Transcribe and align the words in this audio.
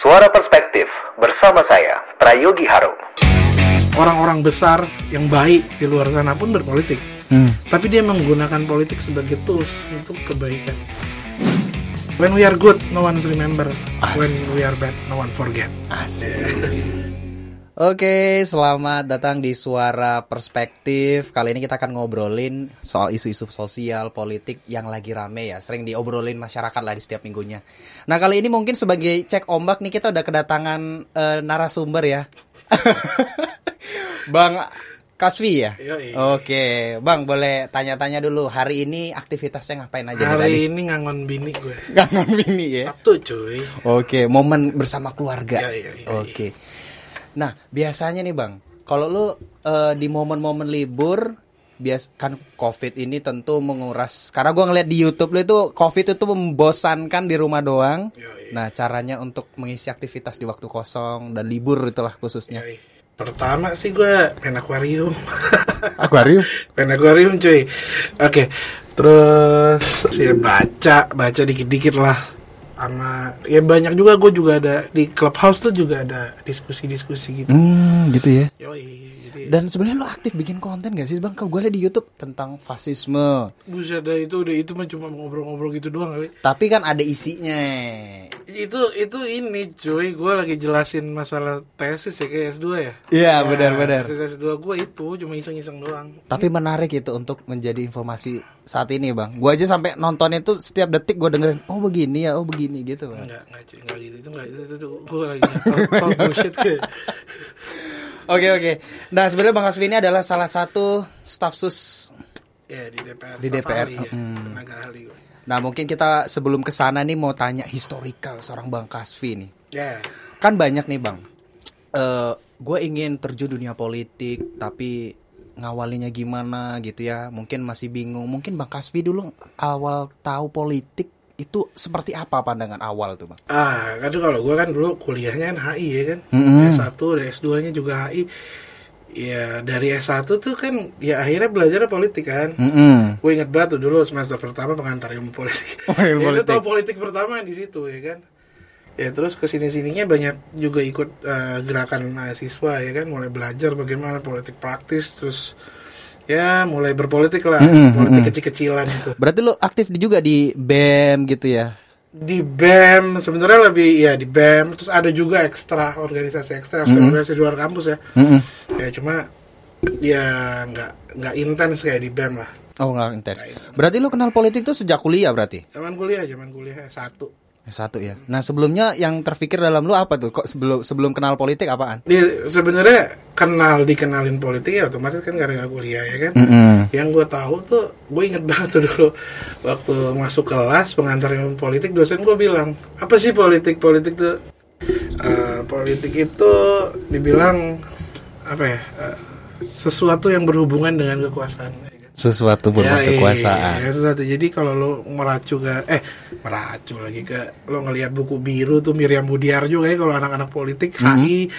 Suara 0.00 0.32
Perspektif 0.32 0.88
bersama 1.20 1.60
saya 1.68 2.00
Prayogi 2.16 2.64
Harum. 2.64 2.96
orang-orang 4.00 4.40
besar 4.40 4.88
yang 5.12 5.28
baik 5.28 5.68
di 5.76 5.84
luar 5.84 6.08
sana 6.08 6.32
pun 6.32 6.48
berpolitik. 6.48 6.96
Hmm. 7.28 7.52
Tapi 7.68 7.92
dia 7.92 8.00
menggunakan 8.00 8.64
politik 8.64 9.04
sebagai 9.04 9.36
tools 9.44 9.68
untuk 9.92 10.16
kebaikan. 10.24 10.72
When 12.16 12.32
we 12.32 12.40
are 12.40 12.56
good, 12.56 12.80
no 12.88 13.04
one 13.04 13.20
remember. 13.20 13.68
Asik. 14.00 14.16
When 14.16 14.32
we 14.56 14.64
are 14.64 14.76
bad, 14.80 14.96
no 15.12 15.20
one 15.20 15.28
forget. 15.36 15.68
Asik. 15.92 16.32
Oke, 17.82 18.46
selamat 18.46 19.10
datang 19.10 19.42
di 19.42 19.58
Suara 19.58 20.22
Perspektif. 20.22 21.34
Kali 21.34 21.50
ini 21.50 21.66
kita 21.66 21.82
akan 21.82 21.98
ngobrolin 21.98 22.70
soal 22.78 23.10
isu-isu 23.10 23.50
sosial, 23.50 24.14
politik 24.14 24.62
yang 24.70 24.86
lagi 24.86 25.10
rame 25.10 25.50
ya. 25.50 25.58
Sering 25.58 25.82
diobrolin 25.82 26.38
masyarakat 26.38 26.78
lah 26.78 26.94
di 26.94 27.02
setiap 27.02 27.26
minggunya. 27.26 27.58
Nah, 28.06 28.22
kali 28.22 28.38
ini 28.38 28.46
mungkin 28.46 28.78
sebagai 28.78 29.26
cek 29.26 29.50
ombak 29.50 29.82
nih 29.82 29.98
kita 29.98 30.14
udah 30.14 30.22
kedatangan 30.22 30.80
eh, 31.10 31.38
narasumber 31.42 32.04
ya. 32.06 32.22
Bang 34.34 34.62
Kaswi 35.18 35.66
ya? 35.66 35.74
Yoi. 35.74 36.14
Oke, 36.38 36.98
Bang 37.02 37.26
boleh 37.26 37.66
tanya-tanya 37.66 38.22
dulu. 38.22 38.46
Hari 38.46 38.86
ini 38.86 39.10
aktivitasnya 39.10 39.82
ngapain 39.82 40.06
aja 40.06 40.22
nih 40.22 40.30
tadi? 40.38 40.54
Hari 40.54 40.60
ini 40.70 40.80
ngangon 40.86 41.26
bini 41.26 41.50
gue. 41.50 41.74
Kangen 41.98 42.30
ini 42.46 42.78
ya. 42.78 42.94
Sabtu 42.94 43.18
cuy. 43.26 43.58
Oke, 43.90 44.30
momen 44.30 44.70
bersama 44.78 45.10
keluarga. 45.10 45.66
Iya, 45.66 45.98
iya, 45.98 46.14
Oke. 46.14 46.54
Nah, 47.38 47.56
biasanya 47.72 48.20
nih 48.20 48.34
Bang, 48.36 48.60
kalau 48.84 49.06
lu 49.08 49.26
eh, 49.64 49.92
di 49.96 50.06
momen-momen 50.10 50.68
libur 50.68 51.42
bias 51.82 52.14
kan 52.14 52.38
COVID 52.38 52.94
ini 52.94 53.18
tentu 53.18 53.58
menguras. 53.58 54.30
Karena 54.30 54.54
gua 54.54 54.70
ngeliat 54.70 54.86
di 54.86 55.02
YouTube 55.02 55.34
lu 55.34 55.40
itu 55.42 55.58
COVID 55.74 56.14
itu 56.14 56.24
membosankan 56.24 57.26
di 57.26 57.34
rumah 57.34 57.58
doang. 57.58 58.14
Yoi. 58.14 58.54
Nah, 58.54 58.70
caranya 58.70 59.18
untuk 59.18 59.50
mengisi 59.58 59.90
aktivitas 59.90 60.38
di 60.38 60.46
waktu 60.46 60.70
kosong 60.70 61.34
dan 61.34 61.50
libur 61.50 61.82
itulah 61.82 62.14
khususnya. 62.14 62.62
Yoi. 62.62 62.78
Pertama 63.18 63.74
sih 63.76 63.92
gue 63.92 64.32
main 64.40 64.56
akuarium. 64.56 65.12
Akuarium. 66.04 66.46
main 66.78 66.90
akuarium 66.94 67.36
cuy. 67.36 67.66
Oke. 68.22 68.48
Terus 68.92 70.04
ya 70.14 70.36
baca, 70.36 71.08
baca 71.12 71.40
dikit-dikit 71.42 71.96
lah. 71.96 72.41
Sama 72.82 73.38
ya 73.46 73.62
banyak 73.62 73.94
juga 73.94 74.18
gue 74.18 74.34
juga 74.34 74.58
ada 74.58 74.90
di 74.90 75.06
clubhouse 75.06 75.62
tuh 75.62 75.70
juga 75.70 76.02
ada 76.02 76.34
diskusi-diskusi 76.42 77.46
gitu. 77.46 77.54
Hmm, 77.54 78.10
gitu 78.10 78.42
ya. 78.42 78.46
Yoi. 78.58 79.11
Jadi 79.42 79.50
Dan 79.50 79.66
sebenarnya 79.66 79.96
lu 79.98 80.06
aktif 80.06 80.32
bikin 80.32 80.62
konten 80.62 80.94
gak 80.94 81.10
sih 81.10 81.18
Bang? 81.18 81.34
Kalau 81.34 81.50
gue 81.50 81.66
liat 81.66 81.74
di 81.74 81.82
YouTube 81.82 82.06
tentang 82.14 82.56
fasisme. 82.56 83.50
Buset 83.66 84.02
dah 84.02 84.14
itu 84.14 84.42
udah 84.42 84.54
itu 84.54 84.72
mah 84.72 84.86
cuma 84.86 85.10
ngobrol-ngobrol 85.10 85.74
gitu 85.74 85.90
doang 85.90 86.14
kali. 86.14 86.30
Tapi 86.38 86.64
kan 86.70 86.82
ada 86.82 87.02
isinya. 87.02 87.58
Itu 88.46 88.92
itu 88.94 89.18
ini 89.24 89.72
cuy, 89.72 90.12
gue 90.12 90.32
lagi 90.34 90.54
jelasin 90.54 91.10
masalah 91.10 91.64
tesis 91.74 92.14
ya 92.14 92.26
kayak 92.28 92.46
S2 92.58 92.66
ya. 92.70 92.94
Iya, 93.10 93.32
Ya, 93.32 93.34
benar-benar. 93.42 94.04
Tesis 94.06 94.36
S2 94.36 94.60
gue 94.60 94.74
itu 94.84 95.06
cuma 95.24 95.34
iseng-iseng 95.34 95.80
doang. 95.80 96.12
Tapi 96.28 96.46
menarik 96.46 96.92
itu 96.92 97.10
untuk 97.10 97.42
menjadi 97.48 97.80
informasi 97.82 98.38
saat 98.62 98.86
ini 98.94 99.10
bang. 99.10 99.42
Gua 99.42 99.58
aja 99.58 99.66
sampai 99.66 99.98
nonton 99.98 100.30
itu 100.36 100.54
setiap 100.62 100.86
detik 100.86 101.18
gue 101.18 101.34
dengerin, 101.34 101.66
oh 101.66 101.82
begini 101.82 102.30
ya, 102.30 102.38
oh 102.38 102.46
begini 102.46 102.86
gitu 102.86 103.10
bang. 103.10 103.26
Enggak, 103.26 103.42
enggak 103.50 103.62
cuy, 103.66 103.78
enggak 103.82 103.98
gitu. 103.98 104.16
Itu 104.22 104.28
enggak 104.30 104.46
itu, 104.46 104.58
itu, 104.62 104.74
itu 104.78 104.88
gue 105.02 105.26
lagi 105.26 105.42
talk 105.42 106.10
bullshit 106.20 106.54
kayak. 106.54 106.80
Oke 108.30 108.48
oke. 108.54 108.72
Nah 109.10 109.26
sebenarnya 109.26 109.54
bang 109.54 109.66
Asfi 109.66 109.86
ini 109.86 109.96
adalah 109.98 110.22
salah 110.22 110.46
satu 110.46 111.02
staf 111.26 111.58
sus. 111.58 112.10
Ya 112.70 112.88
di 112.88 112.98
DPR. 113.02 113.36
Di 113.42 113.48
DPR, 113.50 113.88
ahli 113.90 113.96
ya. 113.98 114.10
hmm. 114.14 114.52
Ahli 114.56 115.00
gue. 115.10 115.16
Nah 115.42 115.58
mungkin 115.58 115.84
kita 115.90 116.30
sebelum 116.30 116.62
ke 116.62 116.70
sana 116.70 117.02
nih 117.02 117.18
mau 117.18 117.34
tanya 117.34 117.66
historical 117.66 118.38
seorang 118.38 118.70
bang 118.70 118.86
Kasvi 118.86 119.30
nih. 119.44 119.50
Ya. 119.74 119.98
Kan 120.38 120.54
banyak 120.54 120.86
nih 120.86 121.00
bang. 121.02 121.18
Eh 121.92 122.32
gue 122.62 122.78
ingin 122.78 123.18
terjun 123.18 123.58
dunia 123.58 123.74
politik 123.74 124.54
tapi 124.56 125.18
ngawalinya 125.58 126.08
gimana 126.14 126.78
gitu 126.80 127.04
ya. 127.10 127.28
Mungkin 127.34 127.66
masih 127.66 127.90
bingung. 127.90 128.24
Mungkin 128.30 128.54
bang 128.54 128.70
Kasvi 128.70 129.02
dulu 129.02 129.34
awal 129.58 130.08
tahu 130.22 130.46
politik 130.48 131.10
itu 131.42 131.66
seperti 131.74 132.14
apa 132.14 132.38
pandangan 132.40 132.78
awal 132.78 133.18
tuh 133.18 133.26
bang? 133.26 133.40
Ah, 133.50 133.98
kan 133.98 134.14
kalau 134.14 134.38
gue 134.40 134.54
kan 134.54 134.70
dulu 134.70 134.94
kuliahnya 134.96 135.50
kan 135.50 135.58
HI 135.74 135.88
ya 135.90 136.02
kan. 136.14 136.18
Mm-mm. 136.30 136.70
S1, 136.70 136.94
dan 136.94 137.26
S2-nya 137.28 137.70
juga 137.70 138.06
HI. 138.06 138.22
Ya 139.12 139.60
dari 139.60 139.92
S1 139.92 140.24
tuh 140.24 140.56
kan 140.56 140.72
ya 140.96 141.20
akhirnya 141.20 141.52
belajar 141.52 141.84
politik 141.84 142.24
kan. 142.24 142.56
Mm-mm. 142.56 143.20
Gue 143.20 143.36
inget 143.36 143.52
banget 143.52 143.76
tuh 143.76 143.80
dulu 143.84 144.00
semester 144.06 144.40
pertama 144.40 144.72
pengantar 144.72 145.12
ilmu 145.12 145.28
politik. 145.30 145.82
Oh, 145.90 146.00
ilmu 146.00 146.00
Ya, 146.00 146.08
itu 146.08 146.22
politik. 146.24 146.48
tahu 146.48 146.60
politik 146.64 146.96
pertama 146.96 147.42
di 147.44 147.52
situ 147.52 147.84
ya 147.90 148.00
kan. 148.00 148.18
Ya 148.92 149.08
terus 149.08 149.36
ke 149.36 149.48
sini 149.48 149.68
sininya 149.68 150.04
banyak 150.04 150.56
juga 150.56 150.80
ikut 150.80 151.24
eh, 151.24 151.58
gerakan 151.64 152.12
mahasiswa 152.12 152.72
ya 152.80 152.92
kan, 152.92 153.06
mulai 153.08 153.28
belajar 153.28 153.72
bagaimana 153.72 154.20
politik 154.20 154.56
praktis, 154.56 155.16
terus 155.16 155.56
ya 156.24 156.64
mulai 156.64 156.92
berpolitik 156.92 157.42
lah, 157.44 157.60
Mm-mm, 157.60 157.92
politik 157.92 158.22
kecil-kecilan 158.30 158.86
itu. 158.88 159.10
Berarti 159.16 159.40
lu 159.40 159.52
aktif 159.56 159.86
di- 159.88 160.00
juga 160.00 160.18
di 160.18 160.52
BEM 160.54 161.26
gitu 161.26 161.50
ya? 161.50 161.74
Di 162.12 162.44
BEM 162.44 163.18
sebenarnya 163.18 163.72
lebih 163.72 163.88
ya 163.98 164.12
di 164.14 164.28
BEM, 164.28 164.76
terus 164.76 164.92
ada 164.92 165.08
juga 165.08 165.42
ekstra 165.42 165.96
organisasi 165.96 166.52
ekstra, 166.54 166.84
organisasi 166.84 167.32
di 167.32 167.40
luar 167.40 167.56
kampus 167.56 167.84
ya. 167.88 167.96
Ya 168.76 168.88
cuma 168.92 169.26
ya 169.98 170.24
nggak 170.68 170.90
nggak 171.18 171.34
intens 171.34 171.80
kayak 171.80 172.00
di 172.00 172.10
BEM 172.12 172.36
lah. 172.38 172.50
Oh 172.80 172.92
nggak 172.92 173.08
intens. 173.12 173.40
Berarti 173.72 173.96
lu 173.96 174.08
kenal 174.08 174.28
politik 174.28 174.62
tuh 174.62 174.72
sejak 174.72 175.00
kuliah 175.00 175.32
berarti? 175.32 175.64
Zaman 175.72 175.92
kuliah, 175.92 176.24
zaman 176.24 176.48
kuliah 176.48 176.88
satu. 176.88 177.28
Satu 177.68 178.02
ya. 178.02 178.18
Nah 178.26 178.42
sebelumnya 178.42 178.92
yang 178.98 179.22
terpikir 179.22 179.56
dalam 179.62 179.86
lu 179.86 179.94
apa 179.94 180.18
tuh? 180.18 180.34
Kok 180.34 180.46
sebelum 180.50 180.78
sebelum 180.82 181.14
kenal 181.14 181.38
politik 181.38 181.70
apaan? 181.70 182.02
Dia 182.04 182.50
sebenarnya 182.50 183.14
kenal 183.38 183.86
dikenalin 183.86 184.36
politik 184.42 184.76
ya 184.76 184.90
otomatis 184.90 185.22
kan 185.22 185.38
gara-gara 185.38 185.70
kuliah 185.70 186.02
ya 186.02 186.16
kan. 186.28 186.32
Yang 186.90 187.08
gue 187.14 187.26
tahu 187.30 187.54
tuh, 187.64 187.84
gue 188.10 188.22
inget 188.26 188.44
banget 188.44 188.68
tuh 188.76 188.82
dulu 188.84 189.08
waktu 189.62 189.94
masuk 190.18 190.44
kelas 190.50 190.92
pengantar 190.98 191.32
ilmu 191.32 191.54
politik 191.56 191.94
dosen 191.94 192.20
gue 192.26 192.36
bilang 192.36 192.74
apa 192.98 193.14
sih 193.16 193.30
politik 193.30 193.78
politik 193.78 194.18
tuh 194.18 194.52
Eh, 195.22 195.60
politik 195.70 196.12
itu 196.18 196.52
dibilang 197.06 197.78
apa 198.42 198.64
ya 198.66 198.80
eh, 198.98 199.16
sesuatu 199.62 200.26
yang 200.34 200.42
berhubungan 200.42 200.98
dengan 200.98 201.22
kekuasaan. 201.30 201.91
Ya 202.22 202.30
kan. 202.30 202.32
Sesuatu 202.32 202.66
berupa 202.70 202.98
iya, 203.02 203.08
kekuasaan. 203.10 203.76
iya, 203.82 203.90
sesuatu. 203.90 204.22
Jadi 204.22 204.46
kalau 204.54 204.72
lo 204.78 204.90
meracu 205.02 205.58
ke 205.58 205.74
eh 205.90 206.00
meracu 206.46 206.94
lagi 207.02 207.22
ke 207.26 207.66
lo 207.66 207.82
ngelihat 207.82 208.14
buku 208.14 208.38
biru 208.38 208.78
tuh 208.78 208.94
Miriam 208.94 209.26
Budiarjo 209.26 209.82
kayak 209.82 209.98
kalau 209.98 210.14
anak-anak 210.14 210.50
politik 210.54 210.94
HI 210.96 211.50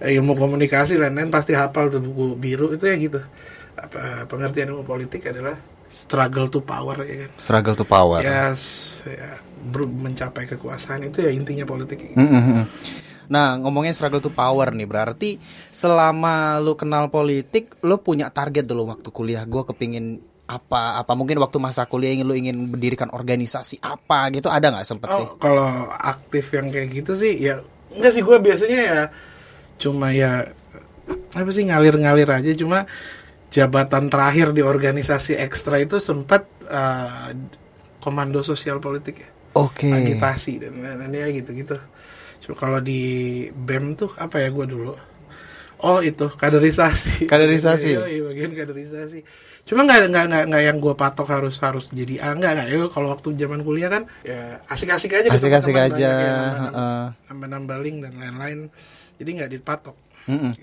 eh, 0.00 0.16
ilmu 0.16 0.32
komunikasi 0.34 0.96
lain-lain 0.96 1.28
pasti 1.28 1.52
hafal 1.52 1.92
tuh 1.92 2.00
buku 2.00 2.40
biru 2.40 2.72
itu 2.72 2.88
ya 2.88 2.96
gitu. 2.96 3.20
Apa 3.76 4.24
pengertian 4.24 4.72
ilmu 4.72 4.88
politik 4.88 5.28
adalah 5.28 5.54
struggle 5.86 6.48
to 6.48 6.64
power 6.64 6.96
ya 7.04 7.26
kan. 7.26 7.30
Struggle 7.36 7.76
to 7.76 7.84
power. 7.86 8.20
Yes, 8.24 9.00
ya, 9.06 9.38
mencapai 9.74 10.48
kekuasaan 10.48 11.06
itu 11.06 11.22
ya 11.22 11.30
intinya 11.30 11.64
politik. 11.68 12.14
Mm-mm. 12.14 12.66
Nah 13.32 13.58
ngomongin 13.60 13.92
struggle 13.92 14.22
to 14.22 14.30
power 14.30 14.70
nih 14.72 14.88
berarti 14.88 15.30
selama 15.70 16.62
lu 16.62 16.78
kenal 16.78 17.10
politik 17.10 17.74
lu 17.82 17.98
punya 18.00 18.30
target 18.30 18.66
dulu 18.66 18.90
waktu 18.90 19.08
kuliah 19.10 19.44
gue 19.44 19.62
kepingin 19.66 20.22
apa 20.46 21.02
apa 21.02 21.12
mungkin 21.18 21.42
waktu 21.42 21.58
masa 21.58 21.90
kuliah 21.90 22.14
ingin 22.14 22.26
lu 22.26 22.34
ingin 22.38 22.56
mendirikan 22.70 23.10
organisasi 23.10 23.82
apa 23.82 24.30
gitu 24.30 24.46
ada 24.46 24.70
nggak 24.70 24.86
sempet 24.86 25.08
sih? 25.10 25.26
Oh, 25.26 25.34
kalau 25.42 25.90
aktif 25.90 26.54
yang 26.54 26.70
kayak 26.70 27.02
gitu 27.02 27.18
sih 27.18 27.34
ya 27.34 27.66
enggak 27.90 28.12
sih 28.14 28.22
gue 28.22 28.36
biasanya 28.38 28.80
ya 28.80 29.02
cuma 29.76 30.14
ya 30.14 30.46
apa 31.34 31.50
sih 31.50 31.66
ngalir-ngalir 31.66 32.30
aja 32.30 32.50
cuma 32.54 32.86
jabatan 33.50 34.06
terakhir 34.06 34.54
di 34.54 34.62
organisasi 34.62 35.34
ekstra 35.38 35.82
itu 35.82 35.98
sempat 35.98 36.46
eh, 36.66 37.34
komando 37.98 38.38
sosial 38.46 38.78
politik 38.78 39.26
ya 39.26 39.30
Oke. 39.56 39.88
agitasi 39.88 40.60
dan 40.60 40.76
lain-lain 40.84 41.16
ya 41.16 41.26
gitu-gitu. 41.32 41.80
Cuma 42.46 42.54
kalau 42.54 42.78
di 42.78 43.02
BEM 43.50 43.98
tuh 43.98 44.14
apa 44.14 44.38
ya 44.38 44.54
gue 44.54 44.66
dulu? 44.70 44.94
Oh 45.82 45.98
itu 45.98 46.30
kaderisasi. 46.30 47.26
Kaderisasi. 47.26 47.98
Iya, 47.98 48.06
iya, 48.06 48.22
bagian 48.30 48.54
kaderisasi. 48.54 49.20
Cuma 49.66 49.82
nggak 49.82 50.08
nggak 50.14 50.24
nggak 50.30 50.44
nggak 50.48 50.62
yang 50.62 50.78
gue 50.78 50.94
patok 50.94 51.26
harus 51.26 51.58
harus 51.58 51.90
jadi 51.90 52.22
A 52.22 52.38
nggak 52.38 52.52
nggak. 52.54 52.68
Ya 52.70 52.78
kalau 52.88 53.10
waktu 53.10 53.34
zaman 53.34 53.66
kuliah 53.66 53.90
kan 53.90 54.06
ya 54.22 54.62
asik-asik 54.70 55.10
aja. 55.10 55.28
Asik-asik 55.28 55.74
teman, 55.74 55.90
aja. 55.92 56.12
Nambah-nambah 57.28 57.76
link 57.82 57.98
dan 58.06 58.14
lain-lain. 58.14 58.70
Jadi 59.18 59.30
nggak 59.42 59.50
dipatok. 59.58 59.96
Mm-mm. 60.30 60.54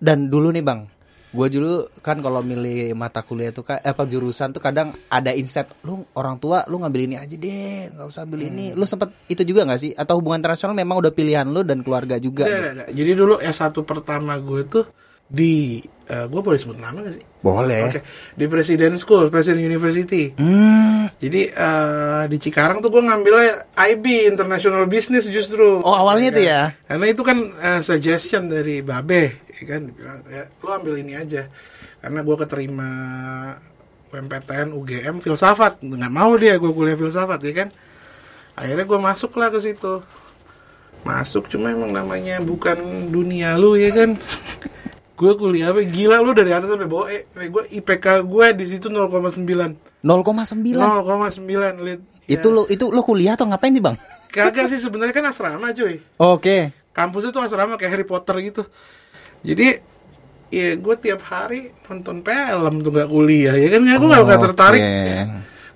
Dan 0.00 0.26
dulu 0.26 0.50
nih 0.50 0.64
bang, 0.64 0.90
gue 1.30 1.46
dulu 1.46 1.86
kan 2.02 2.18
kalau 2.18 2.42
milih 2.42 2.98
mata 2.98 3.22
kuliah 3.22 3.54
tuh 3.54 3.62
kan 3.62 3.78
apa 3.78 4.02
jurusan 4.02 4.50
tuh 4.50 4.58
kadang 4.58 4.90
ada 5.06 5.30
insight 5.30 5.70
lu 5.86 6.02
orang 6.18 6.42
tua 6.42 6.66
lu 6.66 6.82
ngambil 6.82 7.06
ini 7.06 7.14
aja 7.14 7.38
deh 7.38 7.86
nggak 7.94 8.06
usah 8.10 8.26
ambil 8.26 8.50
ini. 8.50 8.74
Lu 8.74 8.82
sempet 8.82 9.14
itu 9.30 9.46
juga 9.46 9.62
nggak 9.62 9.80
sih? 9.80 9.92
Atau 9.94 10.18
hubungan 10.18 10.42
internasional 10.42 10.74
memang 10.74 10.98
udah 10.98 11.14
pilihan 11.14 11.46
lu 11.46 11.62
dan 11.62 11.86
keluarga 11.86 12.18
juga 12.18 12.50
Nggak, 12.50 12.58
nggak, 12.58 12.72
nggak. 12.74 12.88
Jadi 12.98 13.10
dulu 13.14 13.34
S1 13.38 13.74
pertama 13.86 14.32
gue 14.42 14.62
tuh 14.66 14.84
di 15.30 15.78
uh, 16.10 16.26
gue 16.26 16.40
boleh 16.42 16.58
sebut 16.58 16.74
nama 16.74 16.98
gak 17.00 17.14
sih? 17.14 17.24
Boleh. 17.40 17.86
Oke, 17.86 18.00
di 18.34 18.44
Presiden 18.50 18.98
School, 18.98 19.30
Presiden 19.30 19.62
University. 19.62 20.34
Hmm. 20.34 21.06
Jadi 21.16 21.48
uh, 21.54 22.26
di 22.26 22.36
Cikarang 22.36 22.82
tuh 22.82 22.90
gue 22.90 22.98
ngambilnya 23.00 23.70
IB 23.78 24.26
International 24.26 24.84
Business 24.90 25.30
justru. 25.30 25.78
Oh 25.80 25.94
awalnya 25.94 26.28
Ya 26.28 26.36
tuh 26.36 26.42
kan? 26.42 26.50
ya. 26.50 26.62
Karena 26.84 27.06
itu 27.06 27.22
kan 27.22 27.38
uh, 27.56 27.80
suggestion 27.80 28.50
dari 28.50 28.82
Babe, 28.82 29.38
ya 29.54 29.64
kan? 29.64 29.80
Dibilang, 29.86 30.18
ya, 30.26 30.44
lu 30.50 30.68
ambil 30.68 30.94
ini 30.98 31.14
aja. 31.14 31.46
Karena 32.02 32.20
gue 32.20 32.36
keterima 32.36 32.88
UMPTN 34.10 34.74
UGM 34.74 35.22
filsafat, 35.22 35.78
nggak 35.86 36.10
mau 36.12 36.34
dia 36.34 36.58
gue 36.58 36.72
kuliah 36.74 36.98
filsafat, 36.98 37.38
ya 37.46 37.54
kan? 37.54 37.68
Akhirnya 38.58 38.82
gue 38.82 38.98
masuk 38.98 39.30
lah 39.38 39.48
ke 39.48 39.62
situ. 39.62 40.02
Masuk 41.00 41.48
cuma 41.48 41.72
emang 41.72 41.94
namanya 41.94 42.42
bukan 42.44 42.76
dunia 43.08 43.56
lu 43.56 43.78
ya 43.78 43.88
kan. 43.94 44.18
Gue 45.20 45.32
kuliah 45.36 45.68
apa 45.68 45.84
gila 45.84 46.16
lu 46.24 46.32
dari 46.32 46.56
atas 46.56 46.72
sampai 46.72 46.88
bawah. 46.88 47.12
Eh 47.12 47.28
gue 47.28 47.62
IPK 47.76 48.24
gue 48.24 48.46
di 48.56 48.64
situ 48.64 48.88
0,9 48.88 49.36
0,9 49.36 49.76
0,9. 50.00 51.84
lihat 51.84 52.00
Itu 52.24 52.48
lo 52.48 52.64
itu 52.72 52.88
lo 52.88 53.04
kuliah 53.04 53.36
atau 53.36 53.44
ngapain 53.44 53.74
nih, 53.74 53.84
Bang? 53.84 53.96
kagak 54.30 54.70
sih 54.70 54.78
sebenarnya 54.78 55.10
kan 55.10 55.26
asrama 55.28 55.74
cuy. 55.74 55.98
Oke. 56.16 56.72
kampus 56.90 57.30
itu 57.30 57.38
asrama 57.38 57.78
kayak 57.78 57.92
Harry 57.98 58.06
Potter 58.06 58.38
gitu. 58.42 58.62
Jadi 59.42 59.78
ya 60.50 60.74
gue 60.74 60.94
tiap 60.98 61.22
hari 61.26 61.70
nonton 61.86 62.22
film 62.26 62.74
tuh 62.82 62.90
nggak 62.90 63.10
kuliah 63.10 63.54
ya 63.54 63.68
kan? 63.74 63.80
Gue 63.84 64.08
nggak 64.08 64.22
nggak 64.24 64.42
tertarik. 64.50 64.80
Oke. 64.80 65.12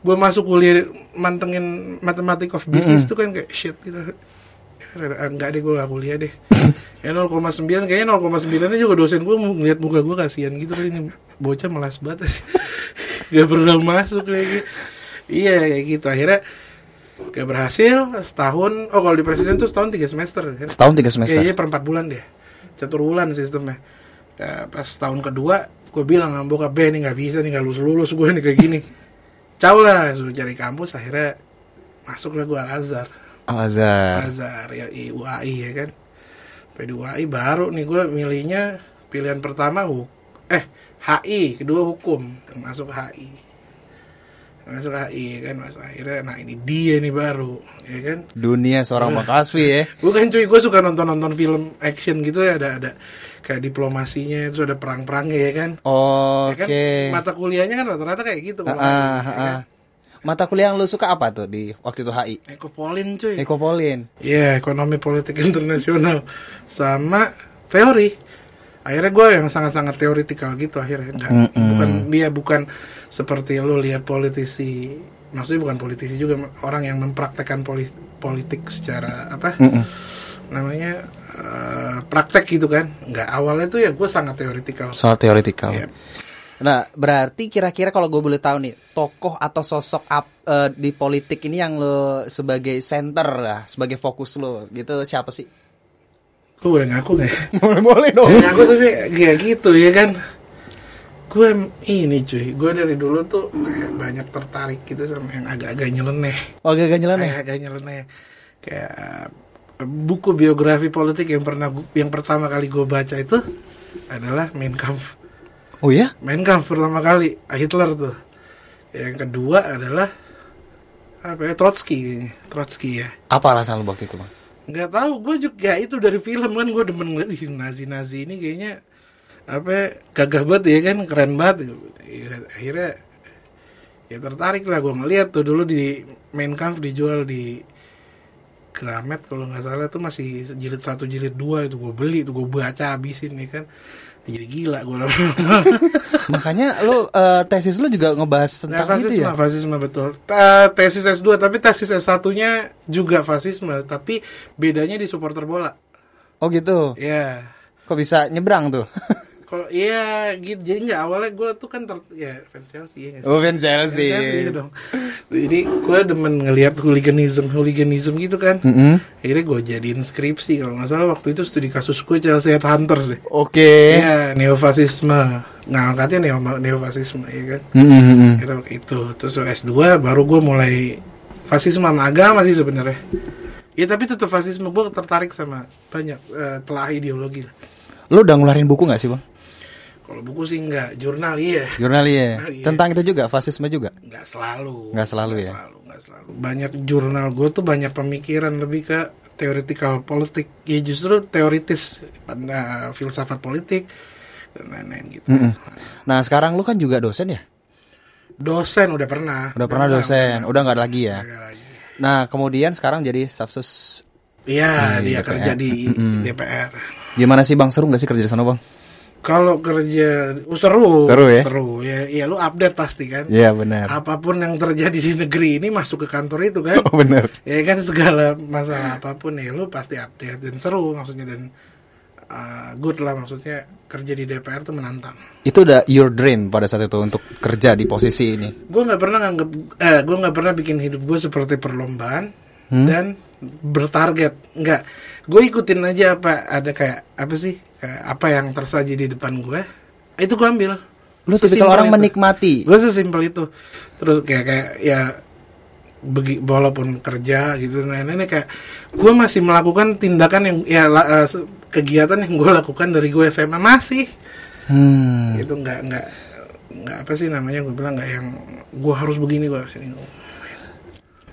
gue 0.05 0.17
masuk 0.21 0.45
kuliah 0.45 0.85
mantengin 1.17 1.97
matematik 2.05 2.53
of 2.53 2.69
business 2.69 3.09
tuh 3.09 3.17
kan 3.17 3.33
kayak 3.33 3.49
shit 3.49 3.73
gitu 3.81 4.13
Enggak 4.95 5.49
deh 5.55 5.61
gue 5.61 5.75
gak 5.75 5.91
kuliah 5.91 6.17
deh. 6.19 6.33
Ya 7.05 7.13
0,9 7.13 7.69
kayaknya 7.85 8.17
0,9 8.17 8.49
nya 8.49 8.81
juga 8.81 8.97
dosen 8.97 9.21
gue 9.21 9.37
ngeliat 9.37 9.77
muka 9.77 10.01
gue 10.01 10.17
kasihan 10.17 10.57
gitu. 10.57 10.73
Kali 10.73 10.89
ini 10.89 11.13
bocah 11.37 11.69
malas 11.69 12.01
banget. 12.01 12.25
Gak 13.35 13.45
pernah 13.45 13.77
masuk 13.77 14.25
lagi. 14.25 14.65
Iya 15.29 15.69
kayak 15.69 15.85
gitu. 15.85 16.07
Akhirnya 16.09 16.41
gak 17.29 17.45
berhasil 17.45 18.09
setahun 18.25 18.89
oh 18.89 19.01
kalau 19.05 19.17
di 19.21 19.25
presiden 19.27 19.61
tuh 19.61 19.69
setahun 19.69 19.93
tiga 19.93 20.09
semester 20.09 20.49
kan? 20.57 20.65
Setahun 20.65 20.95
tiga 20.97 21.11
semester. 21.13 21.37
Kayaknya 21.37 21.53
per 21.53 21.67
4 21.69 21.85
bulan 21.85 22.05
deh. 22.09 22.25
Catur 22.81 23.05
bulan 23.05 23.37
sistemnya. 23.37 23.77
Ya, 24.41 24.65
Pas 24.67 24.89
tahun 24.89 25.21
kedua 25.21 25.69
Gue 25.95 26.03
bilang 26.09 26.35
sama 26.35 26.49
bokap 26.49 26.73
"Be, 26.75 26.91
ini 26.91 27.05
gak 27.07 27.15
bisa 27.15 27.39
nih 27.39 27.55
Gak 27.55 27.63
lulus-lulus 27.69 28.17
gue 28.17 28.29
nih 28.33 28.43
kayak 28.43 28.59
gini. 28.59 28.79
Cau 29.61 29.79
lah 29.79 30.11
Suruh 30.17 30.33
cari 30.33 30.57
kampus 30.57 30.97
Akhirnya 30.97 31.37
Masuklah 32.09 32.49
gue 32.49 32.59
Al-Azhar 32.59 33.24
Al 33.45 33.59
Azhar. 33.69 34.25
Al-Azhar 34.25 34.69
ya 34.73 34.87
I- 34.89 35.13
UAI 35.13 35.55
ya 35.69 35.71
kan 35.77 35.89
Sampai 36.75 36.85
di 36.91 36.95
UAI 36.97 37.25
baru 37.29 37.71
nih 37.71 37.85
gue 37.85 38.03
milihnya 38.09 38.63
Pilihan 39.13 39.39
pertama 39.45 39.85
hu 39.87 40.09
Eh 40.49 40.65
HI 41.05 41.61
Kedua 41.61 41.85
hukum 41.87 42.25
Masuk 42.59 42.89
HI 42.91 43.31
Masuk 44.65 44.97
HI 44.97 45.25
ya 45.39 45.41
kan 45.53 45.55
Masuk 45.61 45.81
akhirnya 45.85 46.25
Nah 46.25 46.37
ini 46.41 46.57
dia 46.57 46.97
nih 46.99 47.13
baru 47.13 47.61
Ya 47.85 48.01
kan 48.01 48.19
Dunia 48.33 48.81
seorang 48.83 49.13
Makasfi 49.13 49.65
ya. 49.69 49.83
Bukan 50.01 50.33
cuy, 50.33 50.49
gue 50.49 50.61
suka 50.65 50.81
nonton-nonton 50.81 51.37
film 51.37 51.77
action 51.85 52.25
gitu 52.25 52.41
ya 52.43 52.57
ada 52.57 52.81
ada 52.81 52.91
kayak 53.45 53.61
diplomasinya 53.61 54.49
itu 54.49 54.65
ada 54.65 54.81
perang-perangnya 54.81 55.37
ya 55.37 55.53
kan. 55.53 55.71
Ya 55.77 56.57
kan 56.57 56.67
Oke. 56.67 57.13
mata 57.13 57.37
kuliahnya 57.37 57.77
kan 57.77 57.87
rata-rata 57.93 58.25
kayak 58.25 58.41
gitu 58.41 58.65
kalau 58.65 58.81
ah, 58.81 58.89
ada, 58.89 59.21
ya 59.21 59.37
kan? 59.37 59.61
Mata 60.25 60.49
kuliah 60.49 60.73
yang 60.73 60.81
lu 60.81 60.89
suka 60.89 61.13
apa 61.13 61.29
tuh 61.31 61.45
di 61.45 61.69
waktu 61.85 62.01
itu 62.01 62.09
HI? 62.11 62.37
Ekopolin 62.57 63.21
cuy. 63.21 63.37
Ekopolin. 63.37 64.09
Iya, 64.25 64.57
ekonomi 64.57 64.97
politik 64.97 65.37
internasional 65.47 66.25
sama 66.65 67.29
teori. 67.69 68.09
Akhirnya 68.85 69.13
gue 69.13 69.27
yang 69.41 69.47
sangat-sangat 69.49 69.97
teoritikal 69.97 70.53
gitu 70.57 70.77
akhirnya 70.77 71.13
enggak 71.13 71.33
Mm-mm. 71.33 71.69
bukan 71.73 71.89
dia 72.13 72.29
bukan 72.29 72.61
seperti 73.09 73.57
lo 73.57 73.81
lihat 73.81 74.05
politisi 74.05 74.93
maksudnya 75.33 75.65
bukan 75.65 75.81
politisi 75.81 76.21
juga 76.21 76.37
orang 76.61 76.85
yang 76.85 77.01
mempraktekkan 77.01 77.65
poli- 77.65 77.89
politik 78.21 78.69
secara 78.69 79.33
apa 79.33 79.57
Mm-mm. 79.57 79.81
namanya 80.53 81.01
eh, 81.33 81.97
praktek 82.05 82.45
gitu 82.45 82.69
kan 82.69 82.93
nggak 83.09 83.25
awalnya 83.25 83.73
tuh 83.73 83.81
ya 83.81 83.91
gue 83.97 84.05
sangat 84.05 84.37
teoritikal 84.45 84.93
Soal 84.93 85.17
teoritikal. 85.17 85.73
Iya. 85.73 85.89
Nah, 86.55 86.87
berarti 86.91 87.51
kira-kira 87.51 87.91
kalau 87.91 88.07
gue 88.07 88.23
boleh 88.23 88.39
tahu 88.39 88.63
nih, 88.63 88.75
tokoh 88.95 89.35
atau 89.35 89.61
sosok 89.61 90.07
ap, 90.07 90.27
eh, 90.45 90.71
di 90.71 90.95
politik 90.95 91.43
ini 91.45 91.59
yang 91.59 91.75
lo 91.75 91.99
sebagai 92.27 92.79
center 92.79 93.27
lah, 93.43 93.61
sebagai 93.67 93.99
fokus 93.99 94.39
lo, 94.39 94.71
gitu 94.71 95.03
siapa 95.03 95.31
sih? 95.31 95.47
gue 96.55 96.73
boleh 96.73 96.89
ngaku 96.89 97.11
nggak 97.13 97.29
ya? 97.29 97.41
boleh 97.61 97.83
boleh 97.85 98.11
dong. 98.15 98.25
Boleh 98.25 98.41
ngaku 98.41 98.63
tapi 98.65 98.87
kayak 99.13 99.37
gitu 99.37 99.71
ya 99.77 99.91
kan 99.93 100.17
gue 101.29 101.49
ini 101.85 102.23
cuy 102.25 102.55
gue 102.55 102.71
dari 102.73 102.95
dulu 102.95 103.21
tuh 103.27 103.53
kayak 103.53 103.93
banyak 103.93 104.27
tertarik 104.31 104.81
gitu 104.87 105.03
sama 105.05 105.29
yang 105.29 105.45
agak-agak 105.45 105.93
nyeleneh 105.93 106.37
Oh, 106.63 106.73
gak 106.73 106.95
nyeleneh. 106.95 107.27
kayak 107.27 107.39
agak 107.43 107.57
nyeleneh 107.59 108.01
kayak 108.63 108.93
eh, 109.77 109.85
buku 109.85 110.31
biografi 110.33 110.89
politik 110.89 111.27
yang 111.29 111.43
pernah 111.43 111.69
yang 111.93 112.09
pertama 112.09 112.49
kali 112.49 112.71
gue 112.71 112.87
baca 112.87 113.17
itu 113.19 113.37
adalah 114.09 114.49
Mein 114.57 114.73
Kampf 114.73 115.21
Oh 115.85 115.93
ya? 115.93 116.17
Mein 116.25 116.41
Kampf 116.41 116.73
pertama 116.73 117.05
kali 117.05 117.37
Hitler 117.53 117.93
tuh 117.93 118.17
yang 118.97 119.21
kedua 119.21 119.77
adalah 119.77 120.09
apa 121.21 121.41
ya 121.45 121.53
Trotsky. 121.53 122.25
Trotsky 122.49 123.05
ya 123.05 123.09
Apa 123.29 123.53
alasan 123.53 123.83
lo 123.83 123.85
waktu 123.85 124.09
itu, 124.09 124.17
Bang? 124.17 124.31
nggak 124.65 124.97
tahu 124.97 125.13
gue 125.21 125.37
juga 125.45 125.77
itu 125.77 126.01
dari 126.01 126.17
film 126.17 126.57
kan 126.57 126.65
gue 126.65 126.85
demen 126.89 127.13
ngeliat 127.13 127.29
"Ih, 127.37 127.53
nazi 127.53 127.85
nazi 127.85 128.25
ini 128.25 128.41
kayaknya 128.41 128.81
apa 129.45 129.69
ya, 129.69 129.85
gagah 130.17 130.41
banget 130.49 130.65
ya 130.73 130.79
kan 130.89 130.97
keren 131.05 131.33
banget 131.37 131.57
Ya, 132.09 132.33
akhirnya 132.49 132.91
ya 134.09 134.19
tertarik 134.25 134.65
lah 134.65 134.81
gue 134.81 134.95
ngeliat 134.97 135.37
tuh 135.37 135.45
dulu 135.45 135.69
di 135.69 136.01
main 136.33 136.57
Kampf 136.57 136.81
dijual 136.81 137.29
di 137.29 137.61
Gramet 138.73 139.29
kalau 139.29 139.45
nggak 139.53 139.69
salah 139.69 139.87
tuh 139.93 140.01
masih 140.01 140.49
jilid 140.57 140.81
satu 140.81 141.05
jilid 141.05 141.37
dua 141.37 141.69
itu 141.69 141.77
gue 141.77 141.93
beli 141.93 142.25
tuh 142.25 142.33
gue 142.33 142.49
baca 142.49 142.97
habisin 142.97 143.37
nih 143.37 143.49
kan 143.53 143.65
jadi 144.27 144.45
gila 144.45 144.79
gue 144.83 144.97
lama 144.97 145.11
Makanya 146.35 146.81
lo 146.81 147.07
eh, 147.07 147.43
tesis 147.45 147.77
lo 147.77 147.87
juga 147.87 148.13
ngebahas 148.13 148.49
Nah, 148.65 148.81
tentang 148.81 148.87
itu 148.97 149.09
fasisme, 149.13 149.23
ya? 149.23 149.33
fasisme 149.35 149.77
betul. 149.77 150.09
Ta- 150.25 150.71
tesis 150.71 151.05
S2 151.05 151.37
tapi 151.37 151.57
tesis 151.59 151.91
S1-nya 151.91 152.51
juga 152.85 153.21
fasisme, 153.21 153.85
tapi 153.85 154.25
bedanya 154.55 154.97
di 154.97 155.05
supporter 155.05 155.45
bola. 155.45 155.77
Oh 156.41 156.49
gitu. 156.49 156.97
Ya. 156.97 157.45
Kok 157.85 157.97
bisa 157.97 158.27
nyebrang 158.29 158.73
tuh? 158.73 158.89
Kalau 159.45 159.69
iya 159.69 160.33
gitu. 160.41 160.61
Jadi 160.65 160.91
nggak 160.91 161.01
awalnya 161.05 161.31
gue 161.37 161.51
tuh 161.61 161.69
kan 161.69 161.85
ter 161.85 162.01
ya 162.17 162.41
fans 162.49 162.69
Chelsea 162.73 163.13
ya 163.13 163.21
sih? 163.21 163.29
oh, 163.29 163.39
fans 163.39 163.61
Fans 163.61 163.63
Chelsea. 163.63 164.09
iya 164.09 164.51
dong. 164.51 164.73
Jadi 165.29 165.59
gue 165.69 165.99
demen 166.09 166.35
ngelihat 166.49 166.75
hooliganism, 166.81 167.53
hooliganism 167.53 168.17
gitu 168.17 168.41
kan. 168.41 168.65
Mm-mm. 168.65 168.99
Akhirnya 169.21 169.45
gue 169.45 169.59
jadiin 169.65 170.01
skripsi 170.01 170.65
kalau 170.65 170.81
nggak 170.81 170.89
salah 170.89 171.09
waktu 171.13 171.37
itu 171.37 171.43
studi 171.45 171.69
kasus 171.69 172.01
gue 172.01 172.19
Chelsea 172.25 172.57
Headhunters 172.57 173.07
deh. 173.13 173.21
Oke. 173.29 174.01
Iya, 174.01 174.33
neofasisme. 174.33 175.45
Ngangkatnya 175.69 176.19
neo 176.25 176.39
neofasisme 176.41 177.29
ya 177.29 177.57
kan. 177.57 177.61
Mm-mm. 177.77 178.41
Akhirnya 178.41 178.57
itu 178.73 178.99
terus 179.17 179.37
S2 179.37 180.01
baru 180.01 180.23
gue 180.25 180.41
mulai 180.41 180.75
fasisme 181.45 181.85
sama 181.85 182.09
agama 182.09 182.41
sih 182.49 182.57
sebenarnya. 182.57 182.97
Ya 183.75 183.85
tapi 183.91 184.07
tetap 184.07 184.31
fasisme 184.31 184.71
gue 184.71 184.85
tertarik 184.89 185.35
sama 185.37 185.69
banyak 185.91 186.21
eh, 186.33 186.59
telah 186.65 186.89
ideologi 186.95 187.45
lah. 187.45 187.55
Lo 188.13 188.23
udah 188.23 188.37
ngeluarin 188.37 188.69
buku 188.69 188.85
gak 188.87 189.01
sih, 189.01 189.09
Bang? 189.11 189.23
Kalau 190.05 190.21
buku 190.21 190.45
sih 190.45 190.61
enggak, 190.61 191.01
jurnal 191.01 191.41
iya. 191.41 191.65
Jurnal 191.81 192.05
ya. 192.05 192.37
Iya. 192.45 192.65
Tentang 192.69 192.93
itu 192.93 193.03
juga, 193.03 193.25
fasisme 193.27 193.73
juga. 193.73 193.89
Enggak 194.05 194.29
selalu. 194.29 194.93
Nggak 194.93 195.09
selalu 195.09 195.35
ya? 195.41 195.53
Selalu, 195.57 195.77
nggak 195.89 196.01
selalu. 196.05 196.29
Banyak 196.37 196.71
jurnal 196.85 197.27
gue 197.33 197.49
tuh 197.49 197.65
banyak 197.65 197.93
pemikiran 197.97 198.53
lebih 198.61 198.83
ke 198.85 199.01
teoretikal 199.35 200.05
politik. 200.05 200.47
Ya 200.69 200.79
justru 200.85 201.25
teoritis 201.25 202.05
pada 202.29 202.93
filsafat 202.93 203.41
politik 203.41 203.89
dan 204.53 204.69
lain-lain 204.71 205.05
gitu. 205.09 205.27
Mm-mm. 205.33 205.53
Nah, 206.05 206.21
sekarang 206.21 206.53
lu 206.55 206.63
kan 206.63 206.77
juga 206.77 207.01
dosen 207.01 207.33
ya? 207.33 207.41
Dosen 208.35 208.93
udah 208.93 209.09
pernah. 209.09 209.43
Udah 209.57 209.69
pernah 209.71 209.89
dosen, 209.89 210.45
udah 210.45 210.61
nggak 210.69 210.79
lagi 210.79 211.03
ya. 211.09 211.25
Nggak 211.25 211.43
lagi. 211.49 211.65
Nah, 211.95 212.19
kemudian 212.29 212.77
sekarang 212.77 213.01
jadi 213.01 213.25
staf 213.25 213.49
sus. 213.49 214.03
Iya, 214.45 215.01
Di 215.01 215.17
dia 215.17 215.25
DPR. 215.25 215.29
kerja 215.33 215.53
di 215.57 215.89
Mm-mm. 215.89 216.21
DPR. 216.21 216.71
Gimana 217.17 217.41
sih 217.41 217.57
Bang? 217.57 217.73
Seru 217.73 217.89
nggak 217.89 218.03
sih 218.03 218.11
kerja 218.11 218.27
di 218.27 218.31
sana 218.31 218.45
Bang? 218.45 218.61
Kalau 219.25 219.57
kerja 219.59 220.37
uh, 220.37 220.59
seru, 220.61 221.09
Seru 221.09 221.33
ya? 221.33 221.41
seru 221.41 221.69
ya, 221.81 222.05
ya 222.05 222.29
lu 222.29 222.37
update 222.37 222.77
pasti 222.77 223.09
kan. 223.09 223.25
Iya 223.25 223.57
benar. 223.57 223.89
Apa 223.89 224.21
pun 224.21 224.37
yang 224.37 224.61
terjadi 224.61 224.93
di 224.93 225.13
negeri 225.17 225.57
ini 225.57 225.73
masuk 225.73 226.05
ke 226.05 226.09
kantor 226.13 226.41
itu 226.45 226.61
kan. 226.61 226.85
Oh 226.87 226.93
benar. 226.95 227.33
ya 227.41 227.65
kan 227.65 227.81
segala 227.81 228.37
masalah 228.37 229.01
apa 229.01 229.17
pun 229.17 229.41
ya 229.41 229.49
lu 229.51 229.73
pasti 229.73 229.97
update 229.97 230.45
dan 230.45 230.61
seru 230.61 230.93
maksudnya 230.93 231.25
dan 231.25 231.49
uh, 232.29 232.77
good 232.77 233.01
lah 233.01 233.17
maksudnya 233.17 233.65
kerja 233.89 234.13
di 234.13 234.29
DPR 234.29 234.61
tuh 234.61 234.77
menantang. 234.77 235.17
Itu 235.41 235.65
udah 235.65 235.89
your 235.89 236.13
dream 236.13 236.53
pada 236.53 236.69
saat 236.69 236.85
itu 236.85 236.99
untuk 236.99 237.25
kerja 237.41 237.73
di 237.73 237.87
posisi 237.87 238.35
ini. 238.35 238.49
Gue 238.69 238.83
nggak 238.83 239.01
pernah 239.01 239.19
nganggep, 239.23 239.49
eh 239.79 240.01
gue 240.03 240.17
nggak 240.21 240.35
pernah 240.35 240.53
bikin 240.53 240.77
hidup 240.79 241.01
gue 241.01 241.19
seperti 241.19 241.57
perlombaan 241.57 242.45
Hmm? 242.65 242.89
dan 242.89 243.13
bertarget. 243.61 244.57
Nggak. 244.57 244.81
gue 245.25 245.41
ikutin 245.45 245.81
aja 245.85 246.17
apa 246.17 246.45
ada 246.45 246.73
kayak 246.73 247.17
apa 247.17 247.35
sih 247.35 247.61
kayak 247.85 248.01
apa 248.03 248.27
yang 248.31 248.47
tersaji 248.51 248.97
di 248.97 249.07
depan 249.07 249.37
gue 249.39 249.61
itu 250.17 250.33
gue 250.33 250.49
ambil. 250.49 250.73
Lu 251.25 251.37
tipikal 251.37 251.69
orang 251.71 251.89
menikmati. 251.91 252.65
gue 252.65 252.79
sesimpel 252.79 253.29
itu. 253.29 253.45
Terus 253.97 254.23
kayak 254.23 254.45
kayak 254.45 254.69
ya 254.81 255.01
begi, 256.01 256.37
walaupun 256.39 257.01
kerja 257.01 257.57
gitu 257.57 257.81
nah 257.83 257.97
ini 257.97 258.25
kayak 258.25 258.49
gue 258.93 259.13
masih 259.13 259.41
melakukan 259.41 259.97
tindakan 259.97 260.43
yang 260.45 260.59
ya 260.65 260.85
la- 260.85 261.25
se- 261.25 261.45
kegiatan 261.69 262.21
yang 262.21 262.37
gue 262.37 262.51
lakukan 262.53 262.89
dari 262.89 263.09
gue 263.09 263.25
SMA 263.29 263.57
masih. 263.57 264.09
Hmm. 264.65 265.37
itu 265.37 265.53
nggak 265.53 265.79
nggak 265.85 266.07
nggak 266.75 266.97
apa 267.05 267.13
sih 267.15 267.29
namanya 267.29 267.61
gue 267.61 267.73
bilang 267.73 268.01
nggak 268.01 268.09
yang 268.09 268.27
gue 268.73 268.95
harus 268.97 269.21
begini 269.21 269.45
gue 269.45 269.61
harus 269.61 269.77
ini 269.77 269.93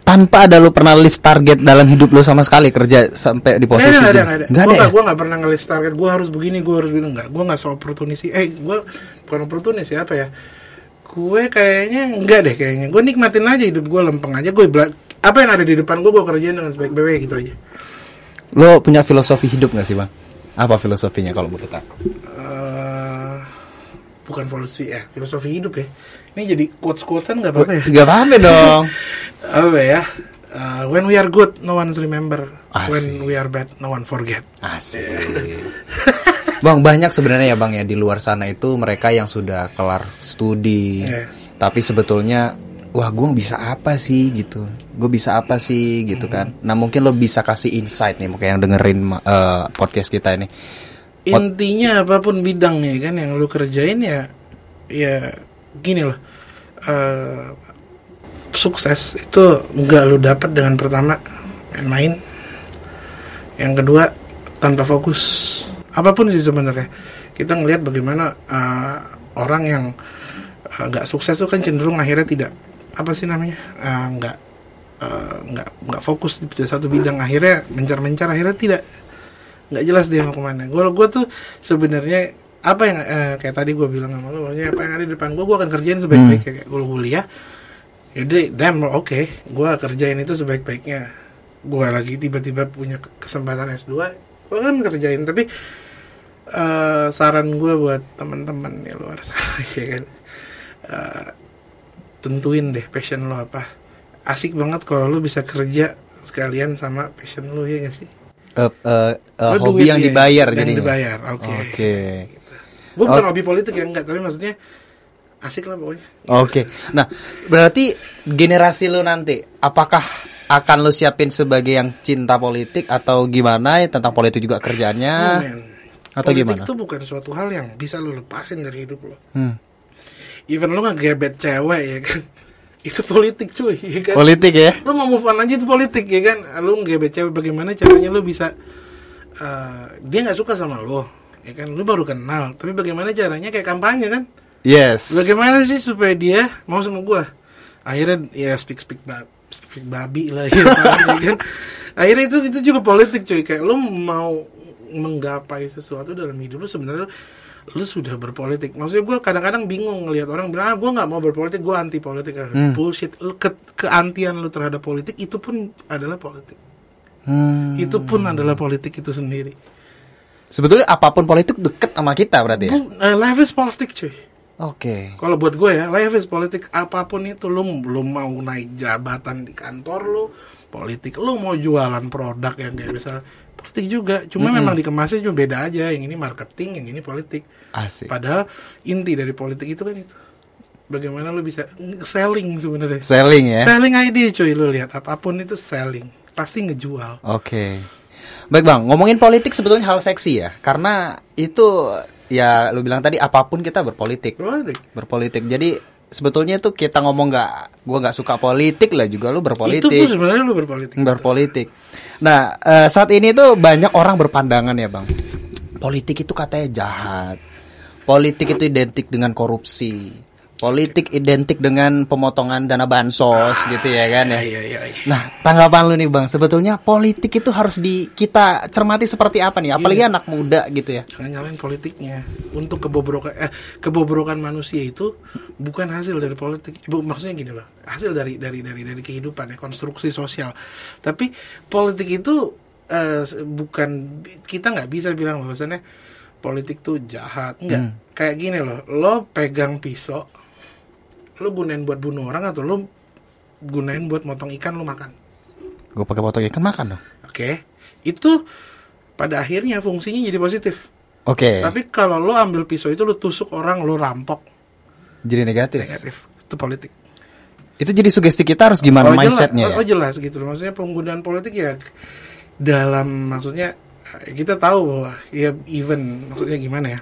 Tanpa 0.01 0.49
ada 0.49 0.57
lu 0.57 0.73
pernah 0.73 0.97
list 0.97 1.21
target 1.21 1.61
dalam 1.61 1.85
hidup 1.85 2.09
lu 2.09 2.25
sama 2.25 2.41
sekali 2.41 2.73
kerja 2.73 3.13
sampai 3.13 3.61
di 3.61 3.69
posisi 3.69 4.01
Nggak 4.01 4.11
ada, 4.11 4.21
nggak 4.25 4.37
ada, 4.37 4.45
Gue 4.49 4.63
ada 4.65 4.75
ya? 4.75 4.87
gue 4.89 5.01
nggak 5.07 5.19
pernah 5.21 5.37
ngelis 5.39 5.63
target. 5.69 5.93
Gue 5.93 6.09
harus 6.09 6.27
begini, 6.33 6.57
gue 6.59 6.75
harus 6.75 6.89
begini. 6.89 7.07
Nggak, 7.13 7.27
gue 7.29 7.43
nggak 7.47 7.59
so 7.61 7.69
oportunis. 7.77 8.19
Eh, 8.25 8.49
gue 8.49 8.77
bukan 9.29 9.39
oportunis 9.45 9.87
ya 9.87 10.03
apa 10.03 10.13
ya? 10.17 10.27
Gue 11.05 11.47
kayaknya 11.47 12.11
enggak 12.17 12.39
deh 12.49 12.55
kayaknya. 12.57 12.87
Gue 12.89 13.01
nikmatin 13.05 13.45
aja 13.45 13.63
hidup 13.63 13.85
gue 13.85 14.01
lempeng 14.01 14.33
aja. 14.35 14.49
Gue 14.49 14.65
apa 15.21 15.37
yang 15.37 15.51
ada 15.53 15.61
di 15.61 15.77
depan 15.77 16.01
gue, 16.01 16.11
gue 16.11 16.23
kerjain 16.25 16.55
dengan 16.57 16.71
sebaik-baiknya 16.73 17.19
gitu 17.21 17.35
aja. 17.37 17.53
Lo 18.57 18.81
punya 18.83 19.05
filosofi 19.05 19.47
hidup 19.47 19.71
gak 19.77 19.85
sih 19.85 19.95
bang? 19.95 20.09
Apa 20.57 20.75
filosofinya 20.75 21.31
kalau 21.31 21.47
boleh 21.47 21.69
tahu? 21.69 21.85
Eh, 22.03 22.60
bukan 24.31 24.47
filosofi 24.47 24.95
ya, 24.95 25.03
filosofi 25.11 25.49
hidup 25.51 25.75
ya. 25.75 25.85
Ini 26.33 26.55
jadi 26.55 26.65
quotes 26.79 27.03
quotesan 27.03 27.43
nggak 27.43 27.51
apa-apa 27.51 27.71
ya? 27.75 27.83
Gak 27.91 28.07
paham 28.07 28.27
dong. 28.39 28.83
Apa 29.61 29.79
ya? 29.83 30.01
Eh, 30.51 30.83
when 30.91 31.07
we 31.07 31.15
are 31.19 31.27
good, 31.31 31.59
no 31.63 31.79
one 31.79 31.91
remember. 31.95 32.47
Asik. 32.71 32.91
When 32.91 33.05
we 33.27 33.33
are 33.35 33.47
bad, 33.47 33.71
no 33.79 33.91
one 33.91 34.03
forget. 34.03 34.43
Asik. 34.63 35.03
bang 36.65 36.79
banyak 36.85 37.09
sebenarnya 37.09 37.51
ya 37.51 37.57
bang 37.57 37.73
ya 37.73 37.83
di 37.83 37.97
luar 37.97 38.21
sana 38.21 38.45
itu 38.45 38.77
mereka 38.77 39.09
yang 39.09 39.25
sudah 39.25 39.73
kelar 39.73 40.05
studi, 40.21 41.01
Iya. 41.01 41.25
tapi 41.57 41.81
sebetulnya 41.81 42.53
wah 42.93 43.09
gue 43.09 43.33
bisa 43.33 43.57
apa 43.57 43.97
sih 43.97 44.29
gitu, 44.29 44.69
gue 44.93 45.09
bisa 45.09 45.41
apa 45.41 45.57
sih 45.57 46.05
gitu 46.05 46.29
kan. 46.29 46.53
Nah 46.61 46.77
mungkin 46.77 47.01
lo 47.01 47.17
bisa 47.17 47.41
kasih 47.41 47.81
insight 47.81 48.21
nih 48.21 48.29
mungkin 48.29 48.47
yang 48.55 48.61
dengerin 48.61 48.99
eh, 49.09 49.63
podcast 49.73 50.13
kita 50.13 50.37
ini. 50.37 50.45
Intinya 51.21 52.01
apa 52.01 52.17
pun 52.17 52.41
bidangnya 52.41 52.97
kan 52.97 53.13
yang 53.17 53.37
lu 53.37 53.45
kerjain 53.45 54.01
ya 54.01 54.25
ya 54.89 55.33
gini 55.79 56.01
loh 56.03 56.17
eh, 56.85 57.45
sukses. 58.55 59.17
Itu 59.17 59.65
nggak 59.71 60.03
lu 60.07 60.17
dapat 60.19 60.49
dengan 60.51 60.75
pertama 60.75 61.17
main-main 61.71 62.19
yang 63.57 63.73
kedua 63.77 64.11
tanpa 64.59 64.83
fokus. 64.83 65.21
Apa 65.91 66.15
pun 66.15 66.31
sih 66.31 66.41
sebenarnya. 66.41 66.87
Kita 67.33 67.57
ngelihat 67.57 67.81
bagaimana 67.81 68.35
eh, 68.35 68.97
orang 69.39 69.63
yang 69.65 69.83
eh, 70.67 70.85
nggak 70.87 71.07
sukses 71.07 71.39
tuh 71.39 71.49
kan 71.49 71.63
cenderung 71.63 71.97
akhirnya 71.97 72.27
tidak 72.27 72.51
apa 72.91 73.15
sih 73.15 73.23
namanya 73.23 73.55
nggak 74.11 74.37
eh, 75.01 75.35
nggak 75.55 75.67
nggak 75.87 76.01
fokus 76.03 76.43
di 76.43 76.65
satu 76.67 76.91
bidang. 76.91 77.17
Akhirnya 77.23 77.63
mencar-mencar 77.71 78.27
akhirnya 78.29 78.55
tidak 78.55 78.81
nggak 79.71 79.83
jelas 79.83 80.05
dia 80.07 80.21
mau 80.21 80.35
ke 80.35 80.43
mana. 80.43 80.67
Gue 80.67 80.83
gue 80.91 81.07
tuh 81.07 81.25
sebenarnya 81.59 82.35
apa 82.61 82.83
yang 82.85 82.97
eh, 83.01 83.33
kayak 83.41 83.55
tadi 83.57 83.71
gue 83.73 83.87
bilang 83.87 84.13
sama 84.13 84.29
lo 84.29 84.45
maksudnya 84.45 84.69
apa 84.69 84.81
yang 84.83 84.93
ada 84.93 85.03
di 85.07 85.11
depan 85.15 85.33
gue 85.33 85.43
gue 85.43 85.55
akan 85.57 85.69
kerjain 85.71 85.99
sebaik-baiknya. 85.99 86.51
Kayak 86.61 86.67
gue 86.67 86.81
kuliah 86.83 87.25
yaudah 88.11 88.41
damn 88.51 88.83
oke. 88.83 89.19
Gue 89.47 89.69
kerjain 89.79 90.19
itu 90.19 90.33
sebaik-baiknya. 90.35 91.01
Gue 91.63 91.85
lagi 91.87 92.17
tiba-tiba 92.17 92.67
punya 92.67 92.99
ke- 92.99 93.13
kesempatan 93.17 93.71
S2 93.71 93.93
gue 94.51 94.59
kan 94.59 94.75
kerjain. 94.83 95.23
Tapi 95.23 95.47
eh, 96.51 97.07
saran 97.09 97.49
gue 97.55 97.73
buat 97.77 98.01
teman-teman 98.19 98.83
di 98.83 98.91
luar 98.91 99.19
sana 99.27 99.63
ya 99.73 99.85
kan 99.97 100.03
eh, 100.85 101.27
tentuin 102.21 102.69
deh 102.69 102.85
passion 102.85 103.25
lo 103.25 103.39
apa. 103.39 103.65
Asik 104.21 104.53
banget 104.53 104.85
kalau 104.85 105.09
lo 105.09 105.17
bisa 105.17 105.41
kerja 105.41 105.97
sekalian 106.21 106.77
sama 106.77 107.09
passion 107.17 107.49
lo 107.49 107.65
ya 107.65 107.81
gak 107.81 107.95
sih 107.97 108.09
Eh, 108.51 108.61
eh, 108.61 109.11
eh, 109.15 109.51
Oh, 109.53 109.71
hobi 109.71 109.85
yang 109.85 109.97
ya, 109.97 110.05
dibayar 110.05 110.47
yang 110.47 110.57
jadinya. 110.57 110.79
dibayar, 110.81 111.17
oke. 111.31 111.53
Oke. 111.63 111.93
gue 112.91 113.05
bukan 113.07 113.23
Oh. 113.23 113.29
hobi 113.29 113.39
politik 113.41 113.71
ya 113.71 113.83
enggak 113.83 114.03
tapi 114.03 114.19
maksudnya 114.19 114.59
asik 115.39 115.63
lah 115.63 115.73
pokoknya 115.73 116.03
Oke. 116.37 116.67
Nah, 116.91 117.07
berarti 117.47 117.95
generasi 118.21 118.85
lu 118.85 118.99
nanti 118.99 119.39
apakah 119.57 120.03
akan 120.45 120.77
lu 120.79 120.91
siapin 120.91 121.29
sebagai 121.29 121.71
yang 121.71 121.95
cinta 121.97 122.35
politik 122.35 122.85
atau 122.85 123.23
gimana 123.25 123.79
ya 123.79 123.87
tentang 123.89 124.11
politik 124.11 124.43
juga 124.43 124.59
kerjaannya 124.59 125.15
Oh, 125.15 125.39
atau 126.13 126.27
politik 126.27 126.43
gimana? 126.43 126.61
itu 126.61 126.73
bukan 126.75 126.99
suatu 126.99 127.31
hal 127.31 127.47
yang 127.47 127.67
bisa 127.73 127.95
lo 127.97 128.11
lepasin 128.11 128.59
dari 128.59 128.83
hidup 128.83 128.99
lo 129.01 129.15
Hmm. 129.31 129.55
even 130.45 130.69
lo 130.69 130.83
ngegebet 130.83 131.39
cewek 131.39 131.81
ya 131.81 131.97
kan 132.01 132.19
itu 132.81 133.01
politik 133.05 133.53
cuy 133.53 133.77
ya 133.77 134.01
kan 134.01 134.15
Politik 134.17 134.53
ya? 134.57 134.71
lo 134.81 134.97
mau 134.97 135.05
move 135.05 135.25
on 135.29 135.37
aja 135.37 135.53
itu 135.53 135.67
politik 135.69 136.05
ya 136.09 136.21
kan 136.33 136.37
lo 136.65 136.81
ngegebet 136.81 137.13
cewek 137.13 137.33
bagaimana 137.33 137.77
caranya 137.77 138.09
lo 138.09 138.25
bisa 138.25 138.57
eh, 139.37 139.85
dia 140.01 140.19
nggak 140.25 140.37
suka 140.37 140.57
sama 140.57 140.81
lo 140.81 141.05
ya 141.45 141.53
kan 141.53 141.69
lo 141.69 141.81
baru 141.85 142.05
kenal 142.05 142.57
tapi 142.57 142.73
bagaimana 142.73 143.13
caranya 143.13 143.53
kayak 143.53 143.67
kampanye 143.69 144.09
kan 144.09 144.25
Yes. 144.61 145.17
Bagaimana 145.17 145.65
sih 145.65 145.81
supaya 145.81 146.13
dia 146.13 146.45
mau 146.69 146.81
sama 146.85 147.01
gua? 147.01 147.25
Akhirnya 147.81 148.29
ya 148.29 148.53
speak 148.53 148.77
speak 148.77 149.01
bab 149.01 149.25
speak 149.49 149.85
babi 149.89 150.29
lah 150.29 150.45
ya, 150.47 150.61
ya 151.17 151.33
kan. 151.33 151.37
Akhirnya 151.97 152.25
itu 152.29 152.37
itu 152.45 152.59
juga 152.71 152.79
politik 152.85 153.25
cuy 153.25 153.41
kayak 153.41 153.65
lu 153.65 153.73
mau 153.81 154.45
menggapai 154.91 155.65
sesuatu 155.65 156.13
dalam 156.13 156.37
hidup 156.37 156.61
lu 156.61 156.69
sebenarnya 156.69 157.09
lu, 157.77 157.85
sudah 157.85 158.17
berpolitik. 158.17 158.73
Maksudnya 158.73 159.05
gua 159.05 159.17
kadang-kadang 159.21 159.69
bingung 159.69 160.09
ngelihat 160.09 160.27
orang 160.29 160.49
bilang 160.49 160.73
ah 160.73 160.75
gua 160.77 160.89
nggak 160.97 161.09
mau 161.09 161.21
berpolitik, 161.21 161.61
gua 161.61 161.81
anti 161.81 162.01
politik. 162.01 162.33
Ah, 162.37 162.49
Hmm. 162.49 162.73
Bullshit. 162.73 163.15
Lu 163.21 163.37
ke 163.37 163.53
keantian 163.77 164.41
lu 164.41 164.49
terhadap 164.49 164.81
politik 164.81 165.15
itu 165.21 165.37
pun 165.37 165.69
adalah 165.85 166.17
politik. 166.17 166.57
Hmm. 167.25 167.77
Itu 167.77 168.01
pun 168.01 168.25
adalah 168.25 168.57
politik 168.57 168.97
itu 168.97 169.13
sendiri. 169.13 169.53
Sebetulnya 170.51 170.83
apa 170.83 171.15
pun 171.15 171.23
politik 171.23 171.55
deket 171.55 171.95
sama 171.95 172.11
kita 172.11 172.43
berarti 172.43 172.65
ya? 172.67 172.73
Bu, 172.75 172.91
eh, 172.99 173.15
life 173.15 173.39
is 173.39 173.53
politik 173.55 173.95
cuy. 173.95 174.11
Oke. 174.61 175.17
Kalau 175.17 175.41
buat 175.41 175.57
gue 175.57 175.71
ya, 175.73 175.89
life 175.89 176.13
is 176.13 176.29
politik 176.29 176.69
apa 176.69 177.09
pun 177.09 177.25
itu 177.25 177.49
lu 177.49 177.65
lu 177.81 178.05
mau 178.05 178.29
naik 178.29 178.77
jabatan 178.77 179.47
di 179.47 179.57
kantor 179.57 180.01
lu, 180.05 180.23
politik 180.69 181.17
lu 181.17 181.39
mau 181.41 181.57
jualan 181.57 182.05
produk 182.13 182.53
yang 182.59 182.77
kayak 182.77 182.93
misal 182.93 183.25
politik 183.61 183.85
juga. 183.87 184.15
Cuma 184.25 184.49
memang 184.49 184.73
dikemasnya 184.73 185.21
cuma 185.21 185.37
beda 185.37 185.69
aja. 185.69 185.93
Yang 185.93 186.03
ini 186.09 186.15
marketing, 186.17 186.69
yang 186.81 186.87
ini 186.91 187.01
politik. 187.05 187.45
Asik. 187.71 188.09
Padahal 188.09 188.49
inti 188.83 189.13
dari 189.13 189.31
politik 189.31 189.69
itu 189.69 189.81
kan 189.85 189.95
itu. 189.95 190.15
Bagaimana 190.91 191.31
lu 191.31 191.39
bisa 191.39 191.71
selling 192.03 192.59
sebenarnya. 192.59 192.99
Selling 192.99 193.45
ya? 193.47 193.63
Selling 193.63 193.95
ID 193.95 194.35
cuy 194.35 194.51
lu 194.51 194.67
lihat 194.67 194.91
apa 194.91 195.15
pun 195.15 195.39
itu 195.39 195.55
selling. 195.55 196.09
Pasti 196.35 196.67
ngejual. 196.67 197.23
Oke. 197.23 197.79
Baik 198.51 198.67
bang, 198.67 198.83
ngomongin 198.83 199.15
politik 199.15 199.55
sebetulnya 199.55 199.87
hal 199.87 200.03
seksi 200.03 200.43
ya, 200.43 200.51
karena 200.59 201.15
itu 201.39 201.87
ya 202.27 202.67
lu 202.75 202.83
bilang 202.83 202.99
tadi 202.99 203.15
apa 203.15 203.47
pun 203.47 203.63
kita 203.63 203.79
berpolitik, 203.79 204.35
Politik. 204.35 204.75
berpolitik. 204.91 205.47
Jadi 205.47 205.79
sebetulnya 206.11 206.59
itu 206.59 206.75
kita 206.75 206.99
ngomong 206.99 207.31
nggak, 207.31 207.51
gua 207.87 207.97
nggak 208.03 208.15
suka 208.19 208.35
politik 208.35 208.91
lah 208.91 209.07
juga 209.07 209.31
lu 209.31 209.39
Itu 209.39 209.47
berpolitik, 209.55 209.87
pun 209.87 210.11
sebenarnya 210.19 210.43
lu 210.43 210.51
berpolitik. 210.51 210.99
berpolitik. 210.99 211.67
Nah 212.21 212.61
eh, 212.61 212.87
saat 212.87 213.09
ini 213.09 213.33
tuh 213.33 213.57
banyak 213.57 213.91
orang 213.97 214.15
berpandangan 214.17 214.77
ya 214.77 214.89
bang, 214.89 215.05
politik 215.81 216.21
itu 216.21 216.33
katanya 216.37 216.67
jahat, 216.69 217.37
politik 218.05 218.53
itu 218.53 218.69
identik 218.69 219.09
dengan 219.09 219.33
korupsi, 219.33 220.13
politik 220.61 221.09
identik 221.09 221.57
dengan 221.57 222.05
pemotongan 222.05 222.69
dana 222.69 222.85
bansos 222.85 223.65
gitu 223.65 223.89
ya 223.89 224.05
kan 224.13 224.29
ya. 224.29 224.41
Iya, 224.45 224.61
iya, 224.61 224.81
iya. 224.85 225.03
Nah, 225.09 225.41
tanggapan 225.41 225.89
lu 225.89 225.97
nih 225.97 226.05
Bang, 226.05 226.29
sebetulnya 226.29 226.77
politik 226.77 227.41
itu 227.41 227.49
harus 227.49 227.81
di 227.81 228.05
kita 228.13 228.69
cermati 228.69 229.09
seperti 229.09 229.41
apa 229.41 229.57
nih? 229.57 229.73
Apalagi 229.73 230.05
anak 230.05 230.29
muda 230.29 230.69
gitu 230.69 231.01
ya. 231.01 231.03
Jangan 231.09 231.29
nyalain 231.33 231.57
politiknya. 231.57 232.21
Untuk 232.53 232.77
kebobrokan 232.85 233.33
eh 233.33 233.49
kebobrokan 233.81 234.37
manusia 234.37 234.85
itu 234.85 235.17
bukan 235.57 235.89
hasil 235.89 236.21
dari 236.21 236.37
politik. 236.37 236.85
Bu, 236.85 237.01
maksudnya 237.01 237.33
gini 237.33 237.51
loh, 237.57 237.65
hasil 237.89 238.13
dari 238.13 238.37
dari 238.37 238.61
dari 238.61 238.85
dari 238.85 239.01
kehidupan 239.01 239.55
ya, 239.55 239.57
konstruksi 239.57 240.13
sosial. 240.13 240.53
Tapi 241.01 241.33
politik 241.65 242.21
itu 242.21 242.53
eh, 242.85 243.25
bukan 243.33 244.21
kita 244.45 244.77
nggak 244.77 244.89
bisa 244.93 245.09
bilang 245.17 245.41
bahwasannya 245.41 245.81
politik 246.37 246.85
tuh 246.85 247.01
jahat. 247.09 247.57
Enggak. 247.65 247.81
Hmm. 247.81 247.93
Kayak 248.13 248.35
gini 248.37 248.59
loh, 248.61 248.85
lo 248.91 249.25
pegang 249.25 249.81
pisau, 249.81 250.27
lo 251.41 251.49
gunain 251.51 251.81
buat 251.81 251.97
bunuh 251.97 252.29
orang 252.29 252.53
atau 252.53 252.61
lo 252.61 252.75
gunain 253.59 254.05
buat 254.05 254.23
motong 254.23 254.53
ikan 254.61 254.77
lo 254.77 254.85
makan. 254.85 255.09
Gue 255.91 256.05
pakai 256.07 256.21
potong 256.23 256.45
ikan 256.47 256.63
makan 256.63 256.85
dong. 256.95 257.01
Oke. 257.27 257.65
Itu 258.01 258.45
pada 259.13 259.43
akhirnya 259.43 259.83
fungsinya 259.83 260.21
jadi 260.23 260.39
positif. 260.39 260.87
Oke. 261.27 261.61
Tapi 261.61 261.91
kalau 261.91 262.17
lo 262.17 262.33
ambil 262.33 262.65
pisau 262.65 262.89
itu 262.89 263.03
lo 263.03 263.17
tusuk 263.17 263.53
orang, 263.53 263.83
lo 263.85 263.93
rampok, 263.93 264.41
Jadi 265.21 265.41
negatif. 265.45 265.79
negatif. 265.85 266.15
Itu 266.47 266.55
politik. 266.57 266.89
Itu 267.77 267.91
jadi 267.93 268.09
sugesti 268.09 268.41
kita 268.41 268.73
harus 268.73 268.81
gimana 268.81 269.09
Oh, 269.09 269.17
mindsetnya 269.17 269.69
jelas, 269.69 269.73
ya? 269.73 269.77
oh, 269.77 269.85
jelas 269.85 270.13
gitu. 270.17 270.37
Maksudnya 270.41 270.73
penggunaan 270.73 271.21
politik 271.21 271.53
ya 271.53 271.77
dalam 272.57 273.29
maksudnya 273.29 273.73
eh, 274.25 274.33
kita 274.33 274.57
tahu 274.57 274.79
bahwa 274.85 275.11
ya 275.33 275.49
even 275.69 276.29
maksudnya 276.29 276.57
gimana 276.61 276.87
ya 276.93 276.99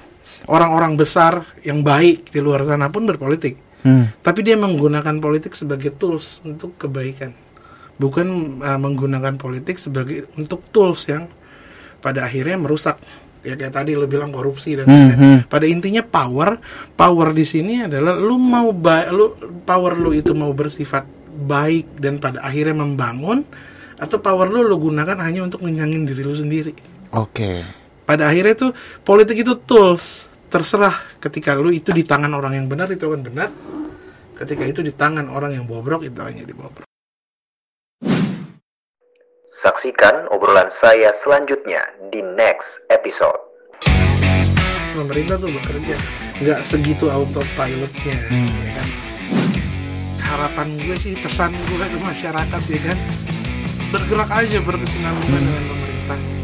orang-orang 0.47 0.95
besar 0.95 1.43
yang 1.67 1.83
baik 1.83 2.31
di 2.31 2.39
luar 2.39 2.63
sana 2.63 2.87
pun 2.87 3.03
berpolitik 3.03 3.59
Hmm. 3.79 4.11
tapi 4.19 4.43
dia 4.43 4.59
menggunakan 4.59 5.23
politik 5.23 5.55
sebagai 5.55 5.95
tools 5.95 6.43
untuk 6.43 6.75
kebaikan 6.75 7.31
bukan 7.95 8.59
uh, 8.59 8.79
menggunakan 8.79 9.35
politik 9.35 9.75
sebagai 9.75 10.27
untuk 10.35 10.63
tools 10.71 11.07
yang 11.07 11.27
pada 11.99 12.27
akhirnya 12.27 12.55
merusak 12.55 12.95
ya 13.39 13.55
kayak 13.55 13.71
tadi 13.71 13.95
lo 13.95 14.03
bilang 14.03 14.31
korupsi 14.31 14.75
dan 14.75 14.83
Hmm, 14.87 15.15
hmm. 15.15 15.37
pada 15.47 15.63
intinya 15.63 16.03
power 16.03 16.59
power 16.95 17.31
di 17.31 17.47
sini 17.47 17.87
adalah 17.87 18.15
lu 18.15 18.35
mau 18.35 18.71
ba- 18.75 19.07
lu 19.11 19.35
power 19.63 19.95
lu 19.95 20.11
itu 20.11 20.35
mau 20.35 20.51
bersifat 20.51 21.07
baik 21.39 21.99
dan 21.99 22.19
pada 22.19 22.43
akhirnya 22.43 22.83
membangun 22.83 23.43
atau 23.95 24.19
power 24.19 24.47
lu 24.47 24.63
lu 24.63 24.75
gunakan 24.79 25.15
hanya 25.23 25.43
untuk 25.43 25.63
ngenyangin 25.63 26.03
diri 26.03 26.23
lu 26.23 26.35
sendiri 26.35 26.71
Oke. 27.11 27.63
pada 28.03 28.27
akhirnya 28.27 28.55
tuh 28.55 28.71
politik 29.03 29.39
itu 29.39 29.55
tools 29.55 30.27
terserah 30.49 31.21
ketika 31.21 31.53
lu 31.53 31.69
itu 31.69 31.93
di 31.93 32.01
tangan 32.01 32.33
orang 32.33 32.57
yang 32.57 32.65
benar 32.65 32.89
itu 32.89 33.05
akan 33.05 33.21
benar. 33.21 33.49
Ketika 34.33 34.65
itu 34.65 34.81
di 34.81 34.89
tangan 34.89 35.29
orang 35.29 35.53
yang 35.53 35.69
bobrok 35.69 36.07
itu 36.07 36.15
hanya 36.23 36.47
dibobrok 36.47 36.87
Saksikan 39.59 40.31
obrolan 40.31 40.71
saya 40.71 41.11
selanjutnya 41.19 41.83
di 42.09 42.23
next 42.23 42.79
episode. 42.89 43.35
pemerintah 44.95 45.35
tuh 45.35 45.51
bekerja. 45.51 45.95
Nggak 46.39 46.59
segitu 46.63 47.11
autopilotnya 47.11 48.15
ya 48.31 48.71
kan? 48.79 48.87
Harapan 50.19 50.67
gue 50.79 50.95
sih 50.95 51.13
pesan 51.19 51.51
gue 51.51 51.85
ke 51.87 51.99
masyarakat 51.99 52.61
ya 52.71 52.81
kan? 52.87 52.97
Bergerak 53.91 54.31
aja 54.31 54.57
berkesinambungan 54.63 55.41
dengan 55.43 55.63
pemerintah 55.67 56.38